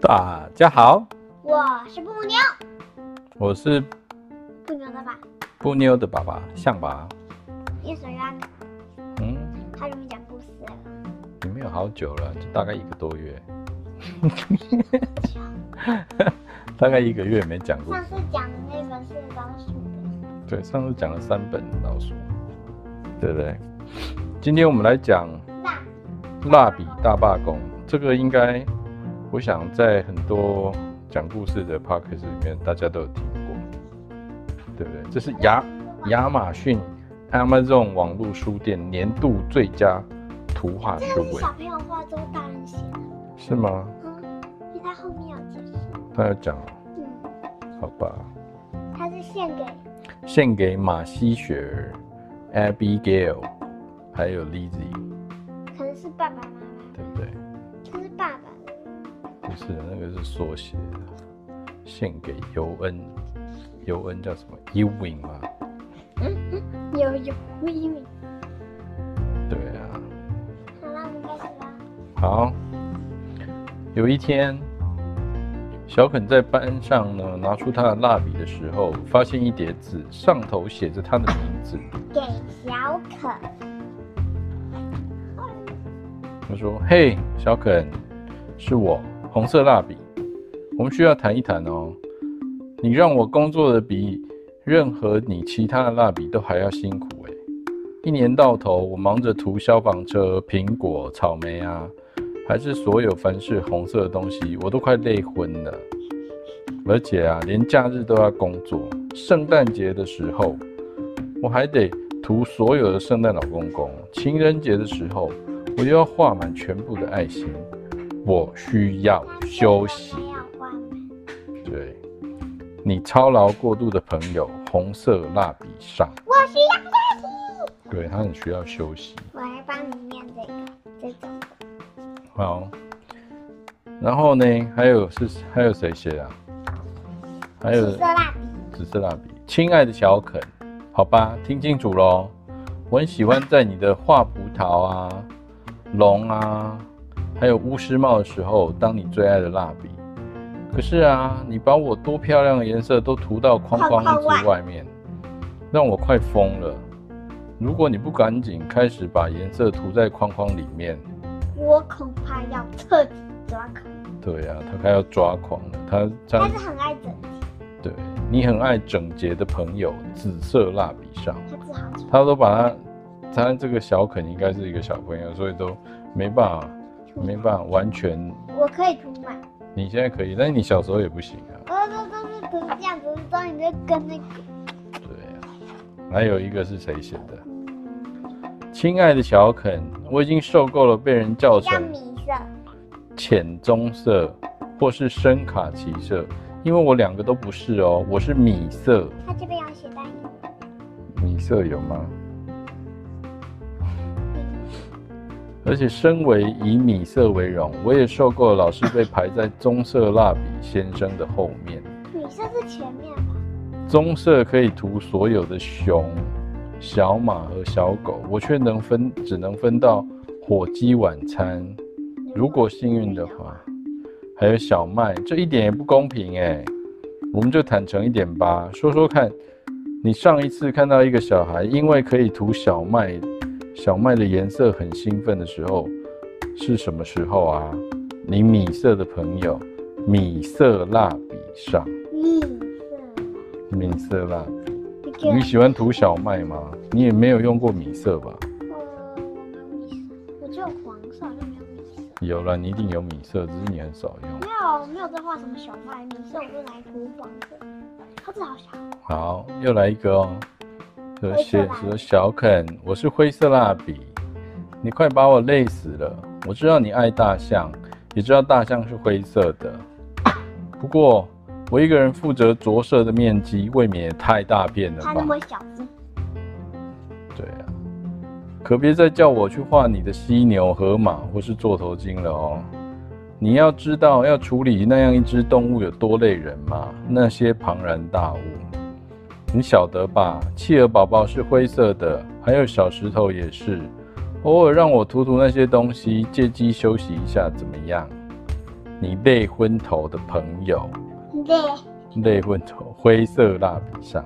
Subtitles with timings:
[0.00, 1.04] 大家好，
[1.42, 2.36] 我是布妞，
[3.36, 3.80] 我是
[4.64, 5.18] 布妞的爸，
[5.58, 7.08] 布妞的爸爸，象爸。
[7.82, 8.24] 你手要
[9.20, 9.36] 嗯，
[9.76, 10.72] 他容易讲故事了。
[11.44, 13.42] 也没有好久了，就大概一个多月，
[16.76, 18.00] 大概一个月没讲故事。
[18.00, 22.14] 上次讲的那本是老鼠的，对，上次讲了三本老鼠，
[23.20, 23.58] 对不对？
[24.40, 25.28] 今天我们来讲
[25.64, 25.80] 蜡
[26.48, 28.64] 蜡笔大罢工，这个应该。
[29.30, 30.72] 我想在很多
[31.10, 33.54] 讲故事的 podcast 里面，大家都有听过，
[34.76, 35.02] 对不对？
[35.10, 35.62] 这是亚
[36.06, 36.78] 亚马逊
[37.32, 40.02] Amazon 网络书店年度最佳
[40.54, 41.24] 图画书。
[41.38, 42.98] 小朋友画，中大人写的。
[43.36, 43.86] 是吗？
[44.04, 44.40] 嗯，
[44.74, 45.74] 因为他后面有解释。
[46.14, 46.56] 他要讲。
[46.96, 47.04] 嗯。
[47.80, 48.14] 好吧。
[48.96, 49.64] 他是献给
[50.26, 51.92] 献给马西雪儿、
[52.54, 53.42] Abigail，
[54.12, 54.90] 还有 Lizzie。
[55.76, 56.40] 可能是爸爸
[59.58, 61.52] 是，那个是缩写的，
[61.84, 63.00] 献给尤恩，
[63.84, 65.40] 尤恩叫什么？Ewing 吗？
[66.20, 68.04] 嗯嗯，有有 Ewing。
[69.48, 70.00] 对啊。
[70.80, 71.72] 好了，我们开始吧。
[72.14, 72.52] 好。
[73.94, 74.56] 有一天，
[75.88, 81.76] 小肯在班上呢，拿出他的蜡笔的时候，发现一叠字，上头写着他的名字。
[82.14, 82.20] 给
[82.64, 83.30] 小肯。
[86.48, 87.86] 他说：“嘿，小肯，
[88.56, 89.94] 是我。”红色蜡笔，
[90.78, 91.92] 我们需要谈一谈哦。
[92.82, 94.20] 你让我工作的比
[94.64, 97.34] 任何你其他的蜡笔都还要辛苦诶。
[98.04, 101.86] 一年到头，我忙着涂消防车、苹果、草莓啊，
[102.48, 105.74] 还是所有凡是红色的东西，我都快累昏了。
[106.86, 108.88] 而且啊，连假日都要工作。
[109.14, 110.56] 圣诞节的时候，
[111.42, 111.90] 我还得
[112.22, 113.90] 涂所有的圣诞老公公。
[114.12, 115.30] 情人节的时候，
[115.76, 117.46] 我又要画满全部的爱心。
[118.28, 120.14] 我需要休息。
[121.64, 121.96] 对，
[122.84, 126.06] 你操劳过度的朋友，红色蜡笔上。
[126.26, 127.90] 我需要休息。
[127.90, 129.16] 对，他很需要休息。
[129.32, 130.52] 我来帮你念这个，
[131.00, 131.40] 这种。
[132.34, 132.68] 好。
[133.98, 134.44] 然后呢？
[134.76, 136.28] 还有是还有谁写啊？
[137.62, 138.76] 还有紫色蜡笔。
[138.76, 139.20] 紫色蜡笔。
[139.46, 140.38] 亲爱的小肯，
[140.92, 142.28] 好吧，听清楚喽。
[142.90, 145.24] 我很喜欢在你的画葡萄啊，
[145.94, 146.78] 龙啊。
[147.40, 149.88] 还有巫师帽的时候，当你最爱的蜡笔。
[150.74, 154.84] 可是啊，你把我多漂亮的颜色都涂到框框子外面，
[155.70, 156.74] 让我快疯了。
[157.58, 160.98] 如果你不赶紧开始把颜色涂在框框里面，
[161.56, 163.14] 我恐怕要彻底
[163.46, 163.82] 抓狂。
[164.20, 165.78] 对呀、啊，他快要抓狂了。
[165.88, 167.28] 他他是很爱整洁。
[167.80, 167.92] 对，
[168.30, 171.36] 你很爱整洁的朋友，紫色蜡笔上。
[172.10, 172.68] 他都把
[173.32, 175.76] 他，他这个小肯应该是一个小朋友，所以都
[176.14, 176.68] 没办法。
[177.24, 178.18] 没办法，完全。
[178.58, 179.40] 我可以涂满。
[179.74, 181.54] 你现在可以，但是你小时候也不行啊。
[181.68, 184.24] 我都都是涂这样子，所以你就跟那个。
[184.92, 186.10] 对啊。
[186.10, 187.38] 还有一个是谁写的？
[188.72, 192.32] 亲爱的小肯，我已经受够了被人叫成米色、
[193.16, 194.32] 浅棕色
[194.78, 196.24] 或是深卡其色，
[196.62, 199.08] 因为我两个都不是哦，我是米色。
[199.26, 200.12] 他这边要写单音。
[201.22, 202.06] 米色有吗？
[205.68, 211.82] 而且，身为以米色为荣，我也受够了老是被排在棕色蜡笔先生的后面。
[212.14, 213.36] 米色是前面吧？
[213.86, 216.06] 棕色可以涂所有的熊、
[216.80, 220.04] 小马和小狗，我却能分，只能分到
[220.42, 221.62] 火鸡晚餐。
[222.34, 223.54] 如果幸运的话，
[224.38, 226.64] 还有小麦，这一点也不公平哎。
[227.30, 229.30] 我们就坦诚一点吧，说说看，
[230.02, 233.20] 你上一次看到一个小孩因为可以涂小麦。
[233.78, 235.88] 小麦的颜色很兴奋的时候
[236.56, 237.72] 是什么时候啊？
[238.26, 239.56] 你米色的朋友，
[240.04, 241.86] 米色蜡笔上。
[242.12, 243.76] 米色。
[243.76, 245.30] 米色蜡笔。
[245.32, 246.72] 你喜欢涂小麦吗？
[246.90, 248.36] 你也没有用过米色吧？
[248.40, 249.96] 呃，我没有米色，
[250.40, 252.26] 我只有黄色，就没有米色。
[252.26, 254.40] 有了，你一定有米色，只是你很少用。
[254.40, 257.56] 没有，没有在画什么小麦，米色我就来涂黄色。
[258.24, 258.64] 它字好小。
[259.02, 260.30] 好，又来一个哦。
[261.38, 264.00] 写着小肯，我是灰色蜡笔，
[264.80, 266.16] 你快把我累死了。
[266.46, 267.72] 我知道你爱大象，
[268.14, 269.72] 也知道大象是灰色的。
[270.80, 271.28] 不过
[271.70, 275.04] 我一个人负责着色的面积未免也太大片了吧？
[275.06, 275.84] 它那么小字。
[277.34, 277.66] 对啊，
[278.62, 282.58] 可别再叫我去画你的犀牛、河马或是座头鲸了哦。
[283.40, 286.88] 你要知道要处理那样一只动物有多累人吗？
[287.08, 288.38] 那些庞然大物。
[289.54, 290.38] 你晓得吧？
[290.54, 293.80] 企鹅宝宝是灰色的，还有小石头也是。
[294.42, 298.06] 偶尔让我涂涂那些东西，借机休息一下，怎么样？
[299.00, 300.88] 你累昏头的朋友，
[301.46, 304.24] 累累昏头灰色蜡笔上，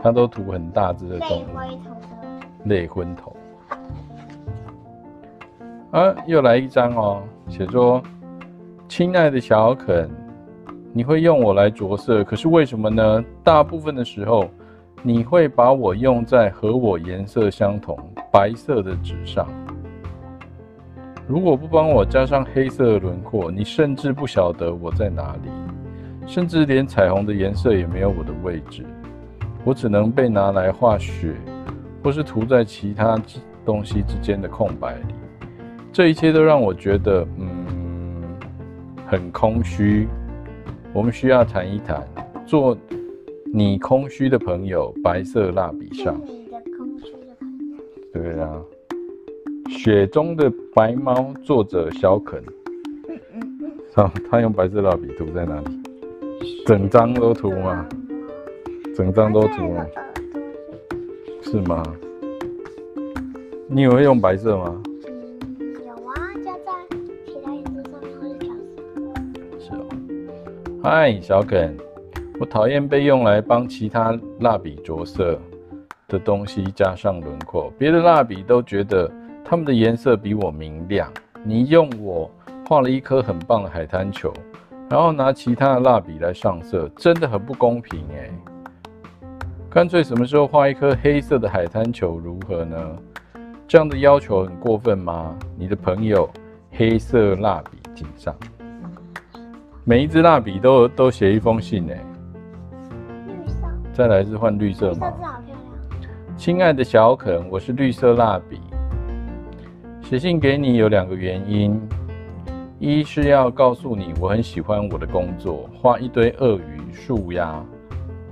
[0.00, 3.36] 他都涂很大只的动物，类灰头的类昏头。
[5.90, 8.00] 啊，又来一张哦，写说，
[8.88, 10.08] 亲爱的小肯，
[10.94, 13.24] 你会用我来着色，可是为什么呢？
[13.42, 14.50] 大部分的时候，
[15.02, 17.98] 你会把我用在和我颜色相同
[18.30, 19.48] 白色的纸上。
[21.26, 25.48] 如果不帮我加上黑色的轮廓，你甚至不晓得我在哪里，
[26.26, 28.84] 甚至连彩虹的颜色也没有我的位置。
[29.64, 31.34] 我只能被拿来画雪，
[32.04, 33.18] 或是涂在其他
[33.64, 35.14] 东西之间的空白里。
[35.90, 37.48] 这一切都让我觉得，嗯，
[39.06, 40.06] 很空虚。
[40.94, 42.06] 我们需要谈一谈，
[42.44, 42.76] 做
[43.46, 46.20] 你空虚的朋友，白色蜡笔上。
[46.26, 47.78] 你的空虚的朋友。
[48.12, 48.62] 对啊。
[49.70, 52.44] 雪中的白猫，作者小肯。
[53.94, 55.80] 好，他用白色蜡笔涂在哪里？
[56.66, 57.88] 整张都涂吗？
[58.94, 59.86] 整张都涂吗？
[61.40, 61.82] 是吗？
[63.66, 64.82] 你也会用白色吗？
[70.84, 71.76] 嗨，小肯，
[72.40, 75.38] 我讨厌被用来帮其他蜡笔着色
[76.08, 79.08] 的东西加上轮廓，别的蜡笔都觉得。
[79.44, 81.12] 它们的颜色比我明亮。
[81.44, 82.28] 你用我
[82.66, 84.32] 画了一颗很棒的海滩球，
[84.88, 89.28] 然后拿其他的蜡笔来上色，真的很不公平哎。
[89.70, 92.96] 干脆什么时候画一颗黑色的海滩球如何呢？
[93.68, 95.36] 这样的要求很过分吗？
[95.56, 96.28] 你的朋友
[96.72, 98.34] 黑色蜡笔敬上。
[99.84, 101.92] 每一支蜡笔都都写一封信呢。
[103.26, 103.66] 绿色。
[103.92, 104.94] 再来是换绿色吗？
[104.94, 105.58] 绿色字好漂亮。
[106.36, 108.60] 亲爱的小肯，我是绿色蜡笔。
[110.00, 111.80] 写信给你有两个原因，
[112.78, 117.60] 一是要告诉你我很喜欢我的工作，画一堆鳄鱼、树鸭、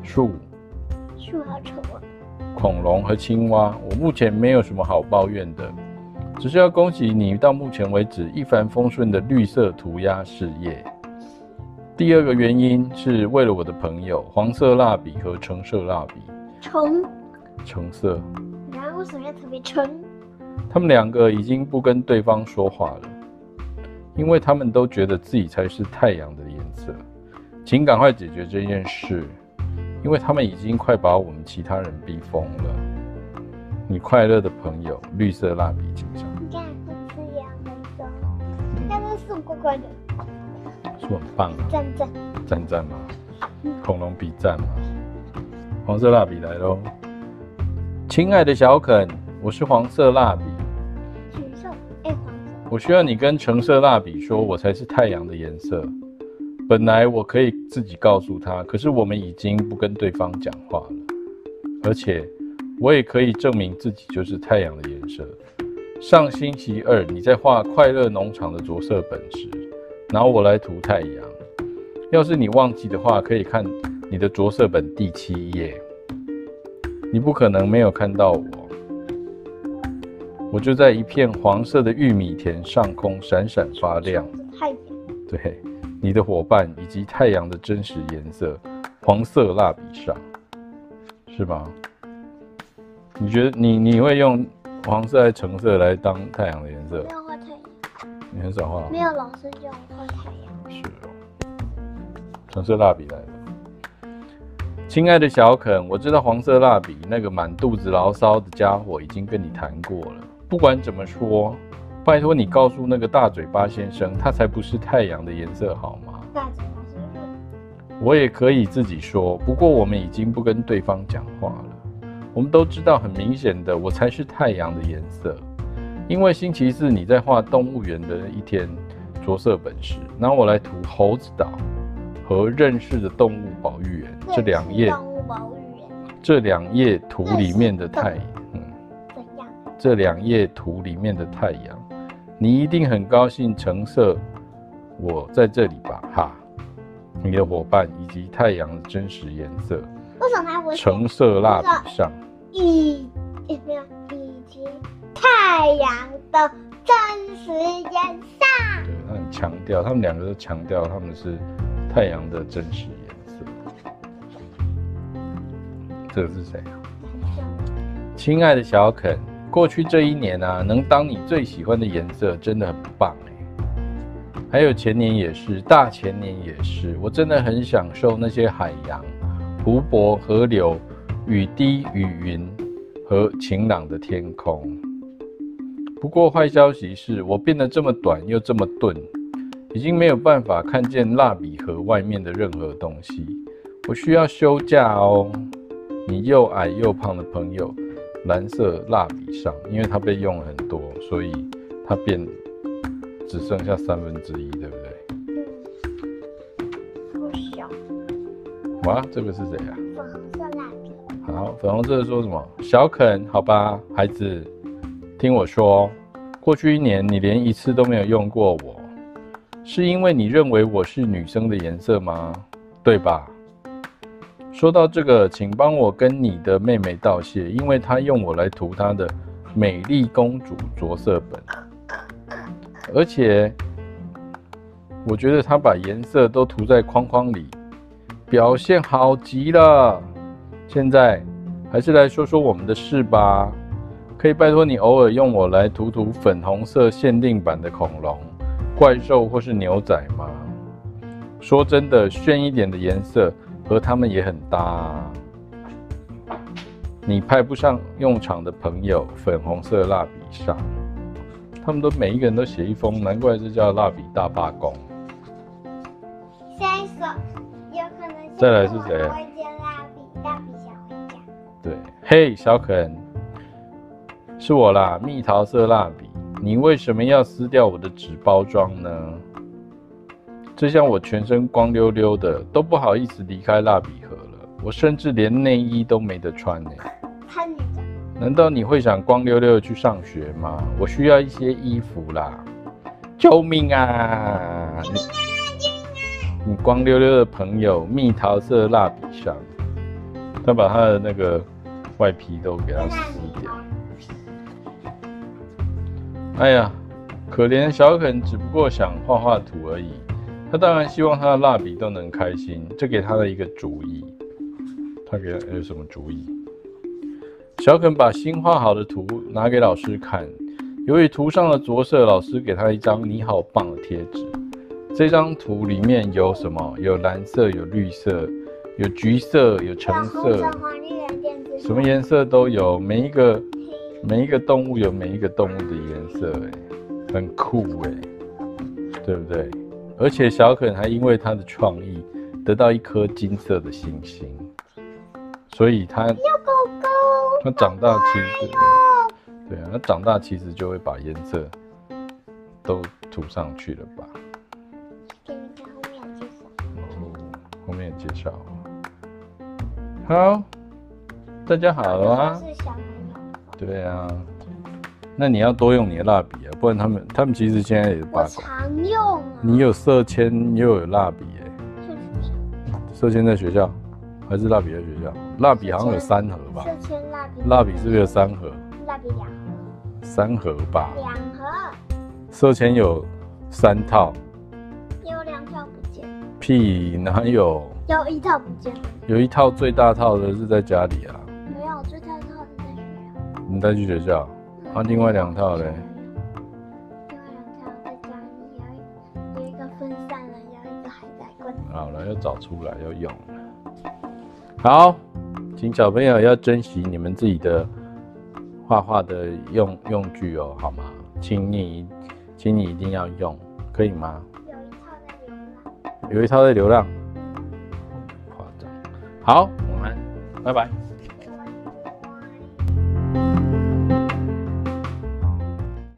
[0.04, 0.30] 树、
[1.18, 1.98] 树好丑啊，
[2.54, 3.76] 恐龙和青蛙。
[3.90, 5.68] 我目前没有什么好抱怨的，
[6.38, 10.84] 只是要恭喜你到目前为止一帆风顺的绿色涂鸦事业。
[12.00, 16.14] 第二个原因是为了我的朋友黄色蜡笔和橙色蜡笔。
[16.58, 17.04] 橙。
[17.62, 18.18] 橙色。
[18.72, 19.86] 然后为什么要特别橙？
[20.70, 23.08] 他们两个已经不跟对方说话了，
[24.16, 26.86] 因为他们都觉得自己才是太阳的颜色。
[27.66, 29.28] 请赶快解决这件事，
[30.02, 32.74] 因为他们已经快把我们其他人逼疯了。
[33.86, 36.26] 你快乐的朋友，绿色蜡笔请上。
[36.40, 38.10] 你看，不吃羊很爽，
[38.88, 39.84] 那都是送乖乖的，
[41.10, 41.66] 是很棒啊！
[41.68, 42.08] 赞赞
[42.46, 42.96] 赞赞吗？
[43.82, 44.66] 恐龙比赞吗？
[45.84, 46.78] 黄色蜡笔来喽，
[48.08, 49.08] 亲爱的小肯。
[49.42, 50.44] 我是黄色蜡笔，
[51.32, 51.68] 橘色，
[52.04, 52.68] 哎，黄色。
[52.70, 55.84] 我需要你跟橙色蜡笔说，我才是太阳的颜色。
[56.68, 60.96] 本来我可以自己告诉他，可是我们已经不跟对方讲话了。
[61.82, 62.24] 而且，
[62.78, 65.26] 我也可以证明自己就是太阳的颜色。
[66.00, 69.48] 上星期二你在画快乐农场的着色本时，
[70.12, 71.24] 然后我来涂太阳。
[72.10, 73.64] 要是你忘记的话，可以看
[74.10, 75.80] 你的着色本第七页。
[77.12, 78.44] 你不可能没有看到我。
[80.52, 84.26] 我就在一片黄色的玉米田上空闪闪发亮。
[84.58, 84.76] 太阳。
[85.28, 85.62] 对，
[86.02, 88.58] 你的伙伴以及太阳的真实颜色，
[89.02, 90.16] 黄色蜡笔上，
[91.28, 91.70] 是吗？
[93.20, 94.44] 你觉得你你会用
[94.86, 97.06] 黄色还是橙色来当太阳的颜色？
[98.30, 98.88] 你很少画。
[98.90, 100.84] 没有老师叫我画太阳。
[100.84, 101.10] 是哦。
[102.48, 103.24] 橙色蜡笔来了。
[104.88, 110.20] 亲爱的小肯，我知道黄色蜡笔那个满肚子牢骚的家伙已经跟你谈过了。
[110.48, 111.54] 不管怎么说，
[112.04, 116.20] 拜托你告诉那个大嘴巴先生，他才不是太阳的颜色，好吗？
[116.34, 122.08] 大嘴巴先生，我也可以自己说，不过我们已经不跟对方讲话了。
[122.34, 125.36] 我们都知道，很明显的，我才是太阳的颜色。
[126.10, 128.68] 因为星期四你在画动物园的一天
[129.24, 131.52] 着色本时，然后我来涂猴子岛
[132.26, 135.88] 和认识的动物保育园这两页，动物保育园
[136.20, 138.22] 这两页图里面的太阳。
[139.14, 139.46] 怎样
[139.78, 141.78] 这两页图里面的太阳，
[142.38, 143.54] 你一定很高兴。
[143.54, 144.16] 橙色，
[144.98, 146.32] 我在这里吧，哈。
[147.22, 149.76] 你的伙伴以及太阳的真实颜色。
[150.18, 152.10] 为什么我橙色蜡笔上？
[152.50, 153.06] 以
[153.46, 154.64] 没有以及
[155.20, 156.50] 太阳的
[156.84, 156.96] 真
[157.36, 158.40] 实颜色。
[158.84, 161.38] 对，他很强调，他们两个都强调他们是
[161.94, 163.44] 太阳的真实颜色。
[166.14, 166.72] 这个是谁啊？
[168.16, 169.18] 亲爱的小肯。
[169.50, 173.32] 过去这一年啊，能当你最喜欢的颜色真的很棒哎。
[174.50, 176.96] 还有前年也是，大前年也是。
[177.00, 179.04] 我真的很享受那些海洋、
[179.64, 180.78] 湖泊、河流、
[181.26, 182.48] 雨滴、雨云
[183.08, 184.62] 和晴朗的天空。
[186.00, 188.96] 不过坏消息是我变得这么短又这么钝，
[189.74, 193.26] 已经没有办法看见蜡笔盒外面的任何东西。
[193.86, 195.30] 我需要休假哦。
[196.08, 197.72] 你又矮又胖的朋友，
[198.24, 201.30] 蓝色蜡笔上，因为它被用了很多，所以
[201.86, 202.26] 它变
[203.28, 204.88] 只剩下三分之一，对不对？
[205.28, 206.70] 嗯，
[207.12, 207.68] 不小。
[208.90, 209.76] 哇，这个是谁啊？
[209.94, 210.90] 粉红色蜡笔。
[211.26, 212.42] 好，粉红色说什么？
[212.62, 214.42] 小肯，好吧，孩子，
[215.20, 215.90] 听我说，
[216.40, 218.80] 过去一年你连一次都没有用过我，
[219.62, 222.32] 是因为你认为我是女生的颜色吗？
[222.82, 223.28] 对吧？
[224.50, 229.06] 说到这个，请帮我跟你的妹妹道谢，因为她用我来涂她的
[229.54, 231.38] 美丽公主着色本，
[232.94, 233.52] 而且
[235.06, 237.46] 我觉得她把颜色都涂在框框里，
[238.24, 240.02] 表现好极了。
[240.66, 241.22] 现在
[241.70, 243.52] 还是来说说我们的事吧，
[244.20, 248.18] 可以拜托你偶尔用我来涂涂粉红色限定版的恐龙、
[248.76, 250.28] 怪兽或是牛仔吗？
[251.40, 253.32] 说真的，炫一点的颜色。
[253.66, 255.10] 和他们也很搭啊。
[257.06, 260.56] 你派不上用场的朋友，粉红色蜡笔上，
[261.64, 264.74] 他们都每一个人都写一封，难怪这叫蜡笔大罢工。
[266.58, 267.06] 下一首
[267.72, 269.08] 有可能再来是谁啊？
[269.08, 271.14] 蜡笔，蜡笔小回家。
[271.62, 271.72] 对，
[272.02, 272.92] 嘿，小肯，
[274.42, 276.08] 是我啦，蜜桃色蜡笔，
[276.40, 278.90] 你为什么要撕掉我的纸包装呢？
[280.56, 284.48] 这下我全身光溜溜的，都不好意思离开蜡笔盒了。
[284.62, 286.70] 我甚至连内衣都没得穿呢。
[287.28, 287.82] 看你的。
[288.18, 290.56] 难道你会想光溜溜的去上学吗？
[290.78, 292.42] 我需要一些衣服啦！
[293.18, 294.80] 救命啊！
[294.82, 295.06] 救命啊！
[295.58, 296.46] 救命啊！
[296.46, 299.36] 你光溜溜的朋友，蜜桃色蜡笔上，
[300.46, 301.44] 他把他的那个
[301.98, 303.52] 外皮都给他撕掉。
[306.40, 306.72] 哎呀，
[307.28, 309.90] 可怜小肯，只不过想画画图而已。
[310.50, 314.02] 他当然希望他的蜡笔都能开心，这给他的一个主意。
[315.06, 316.24] 他给他有什么主意？
[317.58, 320.26] 小肯把新画好的图拿给老师看，
[320.86, 324.24] 由于图上的着色，老师给他一张“你好棒”的贴纸。
[324.96, 326.74] 这张图里面有什么？
[326.78, 328.26] 有蓝色，有绿色，
[328.78, 330.50] 有橘色，有橙色，
[331.58, 332.78] 什么颜色都有。
[332.78, 333.38] 每一个
[334.02, 336.50] 每一个动物有每一个动物的颜色，哎，
[337.12, 337.90] 很酷哎，
[339.04, 339.50] 对不对？
[339.98, 342.02] 而且小肯还因为他的创意
[342.44, 344.26] 得到一颗金色的星星，
[345.48, 346.06] 所以他
[347.44, 348.52] 他长大其实
[349.48, 351.46] 对啊，他长大其实就会把颜色
[352.62, 352.80] 都
[353.10, 354.04] 涂上去了吧？
[355.26, 356.44] 给你看后面介绍。
[356.96, 357.12] 哦，
[357.66, 358.32] 后面介绍。
[360.08, 360.42] 好，
[361.46, 362.40] 大家好啊。
[363.60, 364.08] 对啊。
[365.16, 368.42] 那你要多用你的蜡笔啊，不然他们他们其实现在也罢工。
[368.42, 369.22] 常用啊。
[369.42, 371.94] 你有色铅又有蜡笔哎。
[372.94, 373.70] 色铅在学校，
[374.28, 375.12] 还是蜡笔在学校？
[375.38, 376.64] 蜡笔好像有三盒吧。
[376.64, 377.42] 色铅蜡笔。
[377.46, 378.50] 蜡笔是不是有三盒？
[378.86, 379.26] 蜡笔两盒。
[380.02, 380.90] 三盒吧。
[380.96, 381.44] 两盒。
[382.30, 383.04] 色铅有
[383.50, 384.14] 三套。
[385.04, 386.08] 有两套不见。
[386.38, 387.62] 屁，哪有？
[387.88, 388.72] 有一套不见。
[389.06, 391.20] 有一套最大套的是在家里啊。
[393.50, 394.28] 你带去学校。
[394.72, 395.74] 啊，另外两套嘞？
[397.08, 398.80] 另外两套在家里，
[399.34, 401.52] 有有一个分散了，有一个还在滚。
[401.72, 403.12] 好了，要找出来要用。
[404.58, 404.94] 好，
[405.56, 407.66] 请小朋友要珍惜你们自己的
[408.68, 410.84] 画画的用用具哦，好吗？
[411.20, 411.88] 请你，
[412.36, 413.36] 请你一定要用，
[413.72, 414.22] 可以吗？
[416.10, 416.86] 有一套在流浪。
[416.86, 417.26] 有一套在流
[418.28, 418.30] 浪。
[418.36, 418.70] 夸张。
[419.22, 419.98] 好，我们
[420.44, 420.79] 拜拜。